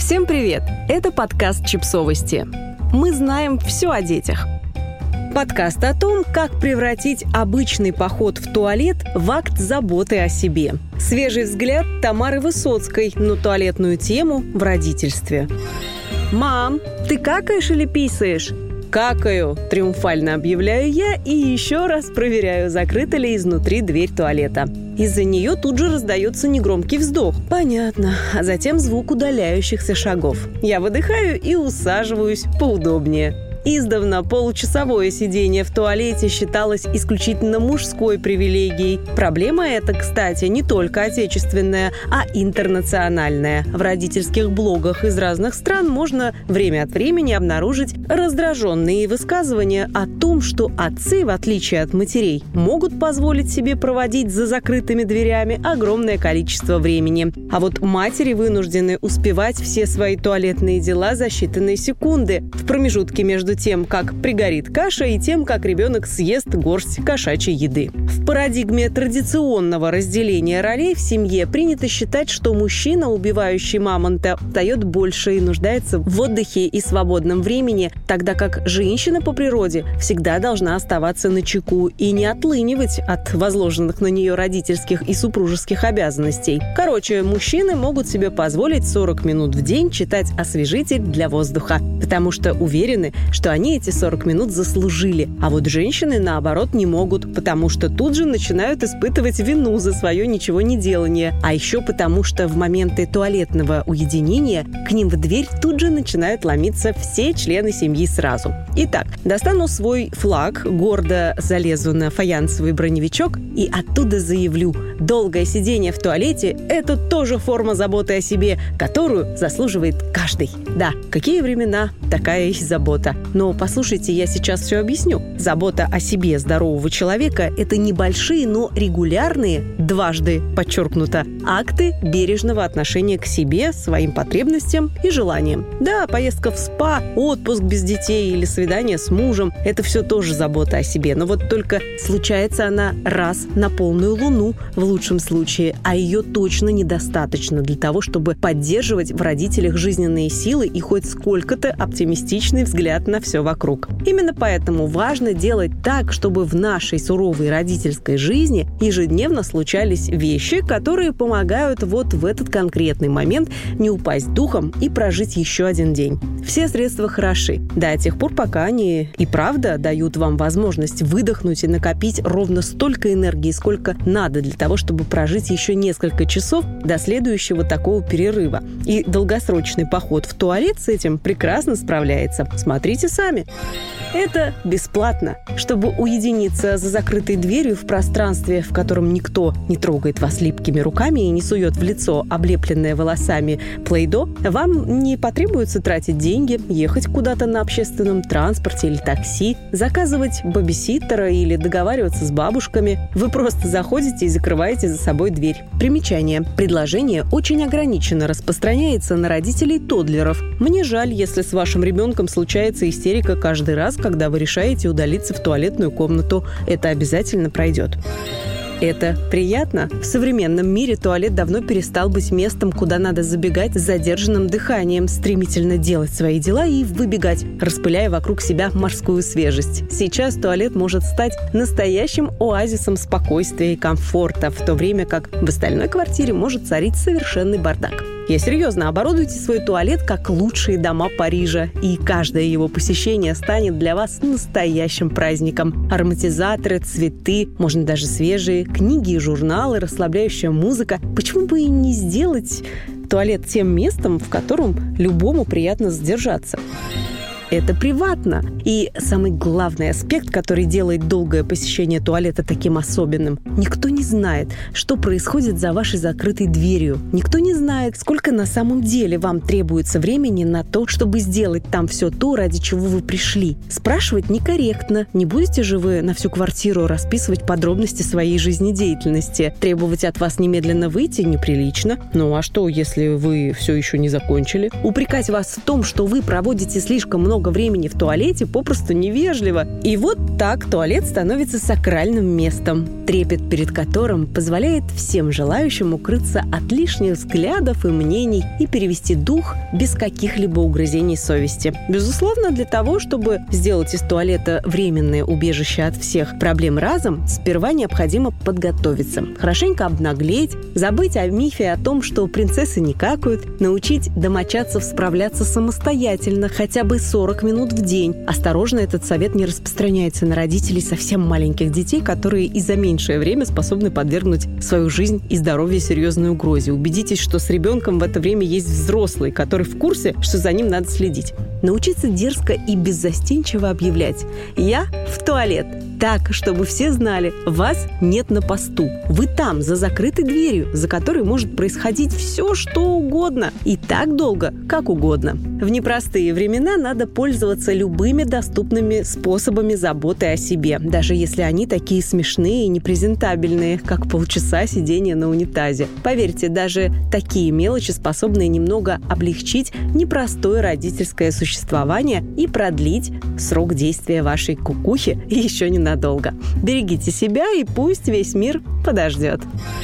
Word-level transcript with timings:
Всем 0.00 0.24
привет! 0.24 0.62
Это 0.88 1.12
подкаст 1.12 1.66
«Чипсовости». 1.66 2.46
Мы 2.90 3.12
знаем 3.12 3.58
все 3.58 3.90
о 3.90 4.00
детях. 4.00 4.48
Подкаст 5.34 5.84
о 5.84 5.92
том, 5.92 6.24
как 6.24 6.58
превратить 6.58 7.24
обычный 7.34 7.92
поход 7.92 8.38
в 8.38 8.50
туалет 8.50 8.96
в 9.14 9.30
акт 9.30 9.58
заботы 9.58 10.18
о 10.18 10.30
себе. 10.30 10.76
Свежий 10.98 11.44
взгляд 11.44 11.84
Тамары 12.00 12.40
Высоцкой 12.40 13.12
на 13.14 13.36
туалетную 13.36 13.98
тему 13.98 14.42
в 14.54 14.62
родительстве. 14.62 15.48
«Мам, 16.32 16.80
ты 17.06 17.18
какаешь 17.18 17.70
или 17.70 17.84
писаешь?» 17.84 18.52
«Какаю!»– 18.90 19.56
триумфально 19.70 20.34
объявляю 20.34 20.90
я 20.90 21.14
и 21.24 21.30
еще 21.30 21.86
раз 21.86 22.06
проверяю, 22.06 22.70
закрыта 22.70 23.18
ли 23.18 23.36
изнутри 23.36 23.82
дверь 23.82 24.10
туалета. 24.10 24.68
Из-за 24.98 25.22
нее 25.22 25.54
тут 25.54 25.78
же 25.78 25.92
раздается 25.92 26.48
негромкий 26.48 26.98
вздох. 26.98 27.36
Понятно. 27.48 28.14
А 28.36 28.42
затем 28.42 28.80
звук 28.80 29.12
удаляющихся 29.12 29.94
шагов. 29.94 30.48
Я 30.60 30.80
выдыхаю 30.80 31.40
и 31.40 31.54
усаживаюсь 31.54 32.44
поудобнее. 32.58 33.49
Издавна 33.62 34.24
получасовое 34.24 35.10
сидение 35.10 35.64
в 35.64 35.70
туалете 35.70 36.28
считалось 36.28 36.86
исключительно 36.94 37.60
мужской 37.60 38.18
привилегией. 38.18 38.98
Проблема 39.14 39.68
эта, 39.68 39.92
кстати, 39.92 40.46
не 40.46 40.62
только 40.62 41.02
отечественная, 41.02 41.92
а 42.10 42.24
интернациональная. 42.32 43.64
В 43.64 43.82
родительских 43.82 44.50
блогах 44.50 45.04
из 45.04 45.18
разных 45.18 45.52
стран 45.52 45.90
можно 45.90 46.34
время 46.48 46.84
от 46.84 46.92
времени 46.92 47.34
обнаружить 47.34 47.94
раздраженные 48.08 49.06
высказывания 49.06 49.90
о 49.92 50.06
том, 50.06 50.40
что 50.40 50.70
отцы, 50.78 51.26
в 51.26 51.28
отличие 51.28 51.82
от 51.82 51.92
матерей, 51.92 52.42
могут 52.54 52.98
позволить 52.98 53.52
себе 53.52 53.76
проводить 53.76 54.30
за 54.30 54.46
закрытыми 54.46 55.02
дверями 55.02 55.60
огромное 55.62 56.16
количество 56.16 56.78
времени. 56.78 57.30
А 57.52 57.60
вот 57.60 57.80
матери 57.80 58.32
вынуждены 58.32 58.96
успевать 59.02 59.56
все 59.60 59.84
свои 59.84 60.16
туалетные 60.16 60.80
дела 60.80 61.14
за 61.14 61.26
считанные 61.26 61.76
секунды 61.76 62.42
в 62.54 62.64
промежутке 62.64 63.22
между 63.22 63.49
между 63.50 63.62
тем, 63.62 63.84
как 63.84 64.14
пригорит 64.20 64.72
каша, 64.72 65.04
и 65.06 65.18
тем, 65.18 65.44
как 65.44 65.64
ребенок 65.64 66.06
съест 66.06 66.48
горсть 66.48 67.04
кошачьей 67.04 67.56
еды. 67.56 67.90
В 67.94 68.24
парадигме 68.24 68.88
традиционного 68.90 69.90
разделения 69.90 70.60
ролей 70.60 70.94
в 70.94 71.00
семье 71.00 71.46
принято 71.46 71.88
считать, 71.88 72.30
что 72.30 72.54
мужчина, 72.54 73.10
убивающий 73.10 73.78
мамонта, 73.78 74.38
дает 74.40 74.84
больше 74.84 75.36
и 75.36 75.40
нуждается 75.40 75.98
в 75.98 76.20
отдыхе 76.20 76.66
и 76.66 76.80
свободном 76.80 77.42
времени, 77.42 77.90
тогда 78.06 78.34
как 78.34 78.62
женщина 78.66 79.20
по 79.20 79.32
природе 79.32 79.84
всегда 80.00 80.38
должна 80.38 80.76
оставаться 80.76 81.28
на 81.28 81.42
чеку 81.42 81.88
и 81.88 82.12
не 82.12 82.26
отлынивать 82.26 83.00
от 83.00 83.32
возложенных 83.34 84.00
на 84.00 84.08
нее 84.08 84.34
родительских 84.34 85.02
и 85.02 85.14
супружеских 85.14 85.84
обязанностей. 85.84 86.60
Короче, 86.76 87.22
мужчины 87.22 87.74
могут 87.74 88.08
себе 88.08 88.30
позволить 88.30 88.86
40 88.86 89.24
минут 89.24 89.54
в 89.54 89.62
день 89.62 89.90
читать 89.90 90.28
освежитель 90.38 91.00
для 91.00 91.28
воздуха, 91.28 91.80
потому 92.00 92.30
что 92.30 92.52
уверены, 92.54 93.12
что 93.40 93.52
они 93.52 93.78
эти 93.78 93.88
40 93.88 94.26
минут 94.26 94.50
заслужили. 94.50 95.26
А 95.40 95.48
вот 95.48 95.64
женщины, 95.64 96.18
наоборот, 96.18 96.74
не 96.74 96.84
могут, 96.84 97.34
потому 97.34 97.70
что 97.70 97.88
тут 97.88 98.14
же 98.14 98.26
начинают 98.26 98.82
испытывать 98.82 99.40
вину 99.40 99.78
за 99.78 99.94
свое 99.94 100.26
ничего 100.26 100.60
не 100.60 100.76
делание. 100.76 101.32
А 101.42 101.54
еще 101.54 101.80
потому, 101.80 102.22
что 102.22 102.46
в 102.46 102.58
моменты 102.58 103.08
туалетного 103.10 103.82
уединения 103.86 104.66
к 104.86 104.92
ним 104.92 105.08
в 105.08 105.18
дверь 105.18 105.48
тут 105.62 105.80
же 105.80 105.88
начинают 105.88 106.44
ломиться 106.44 106.92
все 106.92 107.32
члены 107.32 107.72
семьи 107.72 108.06
сразу. 108.06 108.52
Итак, 108.76 109.06
достану 109.24 109.68
свой 109.68 110.10
флаг, 110.12 110.66
гордо 110.66 111.34
залезу 111.38 111.94
на 111.94 112.10
фаянсовый 112.10 112.72
броневичок 112.72 113.38
и 113.56 113.70
оттуда 113.72 114.20
заявлю, 114.20 114.74
долгое 115.00 115.46
сидение 115.46 115.92
в 115.92 115.98
туалете– 115.98 116.58
это 116.68 116.98
тоже 116.98 117.38
форма 117.38 117.74
заботы 117.74 118.18
о 118.18 118.20
себе, 118.20 118.58
которую 118.78 119.34
заслуживает 119.38 119.96
каждый. 120.12 120.50
Да, 120.76 120.92
какие 121.10 121.40
времена, 121.40 121.90
такая 122.10 122.48
и 122.48 122.52
забота. 122.52 123.16
Но 123.34 123.52
послушайте, 123.52 124.12
я 124.12 124.26
сейчас 124.26 124.60
все 124.60 124.78
объясню. 124.78 125.22
Забота 125.38 125.88
о 125.90 126.00
себе 126.00 126.38
здорового 126.38 126.90
человека– 126.90 127.52
это 127.56 127.76
небольшие, 127.76 128.46
но 128.46 128.70
регулярные, 128.74 129.62
дважды 129.78 130.42
подчеркнуто, 130.56 131.24
акты 131.46 131.94
бережного 132.02 132.64
отношения 132.64 133.18
к 133.18 133.26
себе, 133.26 133.72
своим 133.72 134.12
потребностям 134.12 134.90
и 135.04 135.10
желаниям. 135.10 135.66
Да, 135.80 136.06
поездка 136.06 136.50
в 136.50 136.58
спа, 136.58 137.02
отпуск 137.16 137.62
без 137.62 137.82
детей 137.82 138.32
или 138.32 138.44
свидание 138.44 138.98
с 138.98 139.10
мужем– 139.10 139.52
это 139.64 139.82
все 139.82 140.02
тоже 140.02 140.34
забота 140.34 140.78
о 140.78 140.82
себе. 140.82 141.14
Но 141.14 141.26
вот 141.26 141.48
только 141.48 141.80
случается 141.98 142.66
она 142.66 142.94
раз 143.04 143.46
на 143.54 143.70
полную 143.70 144.16
луну 144.16 144.54
в 144.74 144.82
лучшем 144.84 145.18
случае, 145.18 145.76
а 145.82 145.94
ее 145.94 146.22
точно 146.22 146.70
недостаточно 146.70 147.62
для 147.62 147.76
того, 147.76 148.00
чтобы 148.00 148.34
поддерживать 148.34 149.12
в 149.12 149.22
родителях 149.22 149.76
жизненные 149.76 150.30
силы 150.30 150.66
и 150.66 150.80
хоть 150.80 151.06
сколько-то 151.06 151.70
оптимистичный 151.70 152.64
взгляд 152.64 153.06
на 153.06 153.19
все 153.20 153.42
вокруг. 153.42 153.88
Именно 154.04 154.34
поэтому 154.34 154.86
важно 154.86 155.32
делать 155.32 155.70
так, 155.82 156.12
чтобы 156.12 156.44
в 156.44 156.54
нашей 156.54 156.98
суровой 156.98 157.50
родительской 157.50 158.16
жизни 158.16 158.68
ежедневно 158.80 159.42
случались 159.42 160.08
вещи, 160.08 160.60
которые 160.66 161.12
помогают 161.12 161.82
вот 161.82 162.14
в 162.14 162.24
этот 162.24 162.48
конкретный 162.48 163.08
момент 163.08 163.50
не 163.74 163.90
упасть 163.90 164.32
духом 164.32 164.72
и 164.80 164.88
прожить 164.88 165.36
еще 165.36 165.66
один 165.66 165.92
день. 165.92 166.18
Все 166.44 166.68
средства 166.68 167.08
хороши 167.08 167.60
до 167.76 167.96
тех 167.96 168.18
пор, 168.18 168.34
пока 168.34 168.64
они 168.64 169.10
и 169.18 169.26
правда 169.26 169.78
дают 169.78 170.16
вам 170.16 170.36
возможность 170.36 171.02
выдохнуть 171.02 171.64
и 171.64 171.68
накопить 171.68 172.20
ровно 172.24 172.62
столько 172.62 173.12
энергии, 173.12 173.50
сколько 173.50 173.96
надо 174.06 174.40
для 174.40 174.54
того, 174.54 174.76
чтобы 174.76 175.04
прожить 175.04 175.50
еще 175.50 175.74
несколько 175.74 176.24
часов 176.24 176.64
до 176.84 176.98
следующего 176.98 177.64
такого 177.64 178.02
перерыва. 178.02 178.62
И 178.86 179.04
долгосрочный 179.04 179.86
поход 179.86 180.26
в 180.26 180.34
туалет 180.34 180.80
с 180.80 180.88
этим 180.88 181.18
прекрасно 181.18 181.76
справляется. 181.76 182.48
Смотрите 182.56 183.08
сами. 183.10 183.46
Это 184.12 184.54
бесплатно. 184.64 185.36
Чтобы 185.56 185.90
уединиться 185.96 186.78
за 186.78 186.88
закрытой 186.88 187.36
дверью 187.36 187.76
в 187.76 187.86
пространстве, 187.86 188.60
в 188.60 188.72
котором 188.72 189.12
никто 189.12 189.54
не 189.68 189.76
трогает 189.76 190.20
вас 190.20 190.40
липкими 190.40 190.80
руками 190.80 191.20
и 191.20 191.30
не 191.30 191.40
сует 191.40 191.76
в 191.76 191.82
лицо 191.82 192.26
облепленное 192.28 192.96
волосами 192.96 193.60
плейдо, 193.84 194.24
вам 194.40 195.00
не 195.02 195.16
потребуется 195.16 195.80
тратить 195.80 196.18
деньги, 196.18 196.58
ехать 196.68 197.06
куда-то 197.06 197.46
на 197.46 197.60
общественном 197.60 198.22
транспорте 198.22 198.88
или 198.88 198.96
такси, 198.96 199.56
заказывать 199.70 200.40
бабиситера 200.44 201.30
или 201.30 201.54
договариваться 201.54 202.24
с 202.24 202.32
бабушками. 202.32 202.98
Вы 203.14 203.30
просто 203.30 203.68
заходите 203.68 204.26
и 204.26 204.28
закрываете 204.28 204.88
за 204.88 204.98
собой 204.98 205.30
дверь. 205.30 205.62
Примечание. 205.78 206.42
Предложение 206.56 207.24
очень 207.30 207.62
ограниченно 207.62 208.26
распространяется 208.26 209.14
на 209.14 209.28
родителей 209.28 209.78
тодлеров. 209.78 210.42
Мне 210.58 210.82
жаль, 210.82 211.12
если 211.12 211.42
с 211.42 211.52
вашим 211.52 211.84
ребенком 211.84 212.26
случается 212.26 212.88
истерика 212.88 212.99
каждый 213.36 213.74
раз, 213.74 213.96
когда 213.96 214.30
вы 214.30 214.38
решаете 214.38 214.88
удалиться 214.88 215.34
в 215.34 215.42
туалетную 215.42 215.90
комнату. 215.90 216.44
Это 216.66 216.88
обязательно 216.88 217.50
пройдет. 217.50 217.96
Это 218.80 219.14
приятно? 219.30 219.90
В 220.00 220.04
современном 220.04 220.66
мире 220.66 220.96
туалет 220.96 221.34
давно 221.34 221.60
перестал 221.60 222.08
быть 222.08 222.30
местом, 222.30 222.72
куда 222.72 222.98
надо 222.98 223.22
забегать 223.22 223.74
с 223.74 223.84
задержанным 223.84 224.46
дыханием, 224.46 225.06
стремительно 225.06 225.76
делать 225.76 226.10
свои 226.10 226.38
дела 226.38 226.66
и 226.66 226.84
выбегать, 226.84 227.44
распыляя 227.60 228.08
вокруг 228.08 228.40
себя 228.40 228.70
морскую 228.72 229.22
свежесть. 229.22 229.84
Сейчас 229.90 230.36
туалет 230.36 230.74
может 230.74 231.02
стать 231.02 231.36
настоящим 231.52 232.30
оазисом 232.40 232.96
спокойствия 232.96 233.74
и 233.74 233.76
комфорта, 233.76 234.50
в 234.50 234.64
то 234.64 234.74
время 234.74 235.04
как 235.04 235.28
в 235.30 235.48
остальной 235.48 235.88
квартире 235.88 236.32
может 236.32 236.66
царить 236.66 236.96
совершенный 236.96 237.58
бардак. 237.58 238.09
Я 238.30 238.38
серьезно, 238.38 238.88
оборудуйте 238.88 239.32
свой 239.32 239.58
туалет 239.58 240.04
как 240.04 240.30
лучшие 240.30 240.78
дома 240.78 241.08
Парижа, 241.08 241.68
и 241.82 241.96
каждое 241.96 242.44
его 242.44 242.68
посещение 242.68 243.34
станет 243.34 243.76
для 243.76 243.96
вас 243.96 244.22
настоящим 244.22 245.10
праздником. 245.10 245.88
Ароматизаторы, 245.90 246.78
цветы, 246.78 247.48
можно 247.58 247.82
даже 247.82 248.06
свежие, 248.06 248.64
книги 248.66 249.14
и 249.14 249.18
журналы, 249.18 249.80
расслабляющая 249.80 250.52
музыка. 250.52 251.00
Почему 251.16 251.48
бы 251.48 251.62
и 251.62 251.66
не 251.66 251.92
сделать 251.92 252.62
туалет 253.10 253.48
тем 253.48 253.66
местом, 253.74 254.20
в 254.20 254.28
котором 254.28 254.76
любому 254.96 255.44
приятно 255.44 255.90
задержаться? 255.90 256.56
Это 257.50 257.74
приватно. 257.74 258.42
И 258.64 258.90
самый 258.98 259.30
главный 259.30 259.90
аспект, 259.90 260.30
который 260.30 260.64
делает 260.64 261.08
долгое 261.08 261.44
посещение 261.44 262.00
туалета 262.00 262.44
таким 262.44 262.78
особенным, 262.78 263.38
никто 263.56 263.88
не 263.88 264.02
знает, 264.02 264.48
что 264.72 264.96
происходит 264.96 265.58
за 265.58 265.72
вашей 265.72 265.98
закрытой 265.98 266.46
дверью. 266.46 266.98
Никто 267.12 267.38
не 267.38 267.54
знает, 267.54 267.96
сколько 267.98 268.32
на 268.32 268.46
самом 268.46 268.82
деле 268.82 269.18
вам 269.18 269.40
требуется 269.40 269.98
времени 269.98 270.44
на 270.44 270.62
то, 270.62 270.86
чтобы 270.86 271.20
сделать 271.20 271.64
там 271.70 271.88
все 271.88 272.10
то, 272.10 272.36
ради 272.36 272.60
чего 272.60 272.86
вы 272.86 273.00
пришли. 273.00 273.56
Спрашивать 273.68 274.30
некорректно. 274.30 275.06
Не 275.12 275.26
будете 275.26 275.62
же 275.62 275.78
вы 275.78 276.02
на 276.02 276.14
всю 276.14 276.30
квартиру 276.30 276.86
расписывать 276.86 277.46
подробности 277.46 278.02
своей 278.02 278.38
жизнедеятельности. 278.38 279.54
Требовать 279.60 280.04
от 280.04 280.20
вас 280.20 280.38
немедленно 280.38 280.88
выйти 280.88 281.22
неприлично. 281.22 281.98
Ну 282.14 282.34
а 282.34 282.42
что, 282.42 282.68
если 282.68 283.08
вы 283.08 283.54
все 283.58 283.74
еще 283.74 283.98
не 283.98 284.08
закончили? 284.08 284.70
Упрекать 284.84 285.30
вас 285.30 285.56
в 285.56 285.60
том, 285.62 285.82
что 285.82 286.06
вы 286.06 286.22
проводите 286.22 286.80
слишком 286.80 287.22
много 287.22 287.39
много 287.40 287.54
времени 287.54 287.88
в 287.88 287.96
туалете 287.96 288.44
попросту 288.46 288.92
невежливо. 288.92 289.66
И 289.82 289.96
вот 289.96 290.18
так 290.38 290.66
туалет 290.66 291.06
становится 291.06 291.58
сакральным 291.58 292.26
местом, 292.26 292.86
трепет 293.06 293.48
перед 293.48 293.72
которым 293.72 294.26
позволяет 294.26 294.84
всем 294.94 295.32
желающим 295.32 295.94
укрыться 295.94 296.44
от 296.52 296.70
лишних 296.70 297.14
взглядов 297.14 297.86
и 297.86 297.88
мнений 297.88 298.44
и 298.58 298.66
перевести 298.66 299.14
дух 299.14 299.54
без 299.72 299.92
каких-либо 299.92 300.60
угрызений 300.60 301.16
совести. 301.16 301.72
Безусловно, 301.88 302.50
для 302.50 302.66
того, 302.66 302.98
чтобы 302.98 303.38
сделать 303.50 303.94
из 303.94 304.00
туалета 304.02 304.60
временное 304.66 305.24
убежище 305.24 305.84
от 305.84 305.96
всех 305.96 306.38
проблем 306.38 306.76
разом, 306.76 307.26
сперва 307.26 307.72
необходимо 307.72 308.32
подготовиться, 308.32 309.24
хорошенько 309.38 309.86
обнаглеть, 309.86 310.52
забыть 310.74 311.16
о 311.16 311.26
мифе 311.26 311.70
о 311.70 311.78
том, 311.78 312.02
что 312.02 312.26
принцессы 312.26 312.82
не 312.82 312.92
какают, 312.92 313.60
научить 313.62 314.10
домочадцев 314.14 314.84
справляться 314.84 315.44
самостоятельно 315.44 316.50
хотя 316.50 316.84
бы 316.84 316.98
40 316.98 317.29
минут 317.42 317.72
в 317.72 317.82
день. 317.84 318.14
Осторожно, 318.26 318.80
этот 318.80 319.04
совет 319.04 319.34
не 319.34 319.46
распространяется 319.46 320.26
на 320.26 320.34
родителей 320.34 320.80
совсем 320.80 321.20
маленьких 321.20 321.72
детей, 321.72 322.00
которые 322.00 322.46
и 322.46 322.60
за 322.60 322.76
меньшее 322.76 323.18
время 323.18 323.46
способны 323.46 323.90
подвергнуть 323.90 324.46
свою 324.62 324.90
жизнь 324.90 325.22
и 325.30 325.36
здоровье 325.36 325.80
серьезной 325.80 326.30
угрозе. 326.30 326.72
Убедитесь, 326.72 327.18
что 327.18 327.38
с 327.38 327.48
ребенком 327.50 327.98
в 327.98 328.02
это 328.02 328.20
время 328.20 328.46
есть 328.46 328.68
взрослый, 328.68 329.32
который 329.32 329.64
в 329.64 329.78
курсе, 329.78 330.14
что 330.20 330.38
за 330.38 330.52
ним 330.52 330.68
надо 330.68 330.90
следить. 330.90 331.32
Научиться 331.62 332.08
дерзко 332.08 332.52
и 332.52 332.76
беззастенчиво 332.76 333.70
объявлять 333.70 334.24
«Я 334.56 334.86
в 335.08 335.24
туалет», 335.24 335.66
так, 336.00 336.32
чтобы 336.32 336.64
все 336.64 336.92
знали, 336.92 337.34
вас 337.44 337.86
нет 338.00 338.30
на 338.30 338.40
посту. 338.40 338.88
Вы 339.10 339.26
там, 339.26 339.60
за 339.60 339.76
закрытой 339.76 340.24
дверью, 340.24 340.68
за 340.72 340.88
которой 340.88 341.22
может 341.22 341.54
происходить 341.54 342.14
все, 342.14 342.54
что 342.54 342.80
угодно. 342.80 343.52
И 343.66 343.76
так 343.76 344.16
долго, 344.16 344.54
как 344.66 344.88
угодно. 344.88 345.36
В 345.60 345.68
непростые 345.68 346.32
времена 346.32 346.76
надо 346.76 347.06
пользоваться 347.06 347.72
любыми 347.72 348.22
доступными 348.22 349.02
способами 349.02 349.74
заботы 349.74 350.26
о 350.26 350.36
себе, 350.36 350.78
даже 350.78 351.14
если 351.14 351.42
они 351.42 351.66
такие 351.66 352.02
смешные 352.02 352.64
и 352.64 352.68
непрезентабельные, 352.68 353.78
как 353.78 354.08
полчаса 354.08 354.66
сидения 354.66 355.14
на 355.14 355.28
унитазе. 355.28 355.86
Поверьте, 356.02 356.48
даже 356.48 356.92
такие 357.10 357.50
мелочи 357.50 357.90
способны 357.90 358.48
немного 358.48 359.00
облегчить 359.10 359.72
непростое 359.94 360.62
родительское 360.62 361.30
существование 361.30 362.24
и 362.36 362.46
продлить 362.46 363.12
срок 363.38 363.74
действия 363.74 364.22
вашей 364.22 364.56
кукухи 364.56 365.20
еще 365.28 365.68
не 365.68 365.80
ненадолго. 365.80 366.34
Берегите 366.62 367.10
себя 367.10 367.52
и 367.52 367.64
пусть 367.64 368.08
весь 368.08 368.34
мир 368.34 368.62
подождет. 368.84 369.40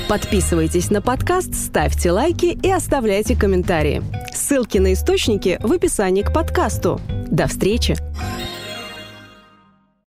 Подписывайтесь 0.09 0.91
на 0.91 1.03
подкаст, 1.03 1.55
ставьте 1.55 2.13
лайки 2.13 2.59
и 2.63 2.71
оставляйте 2.71 3.35
комментарии. 3.37 4.03
Ссылки 4.35 4.79
на 4.79 4.93
источники 4.93 5.59
в 5.67 5.73
описании 5.73 6.23
к 6.23 6.33
подкасту. 6.33 7.01
До 7.31 7.47
встречи! 7.47 8.06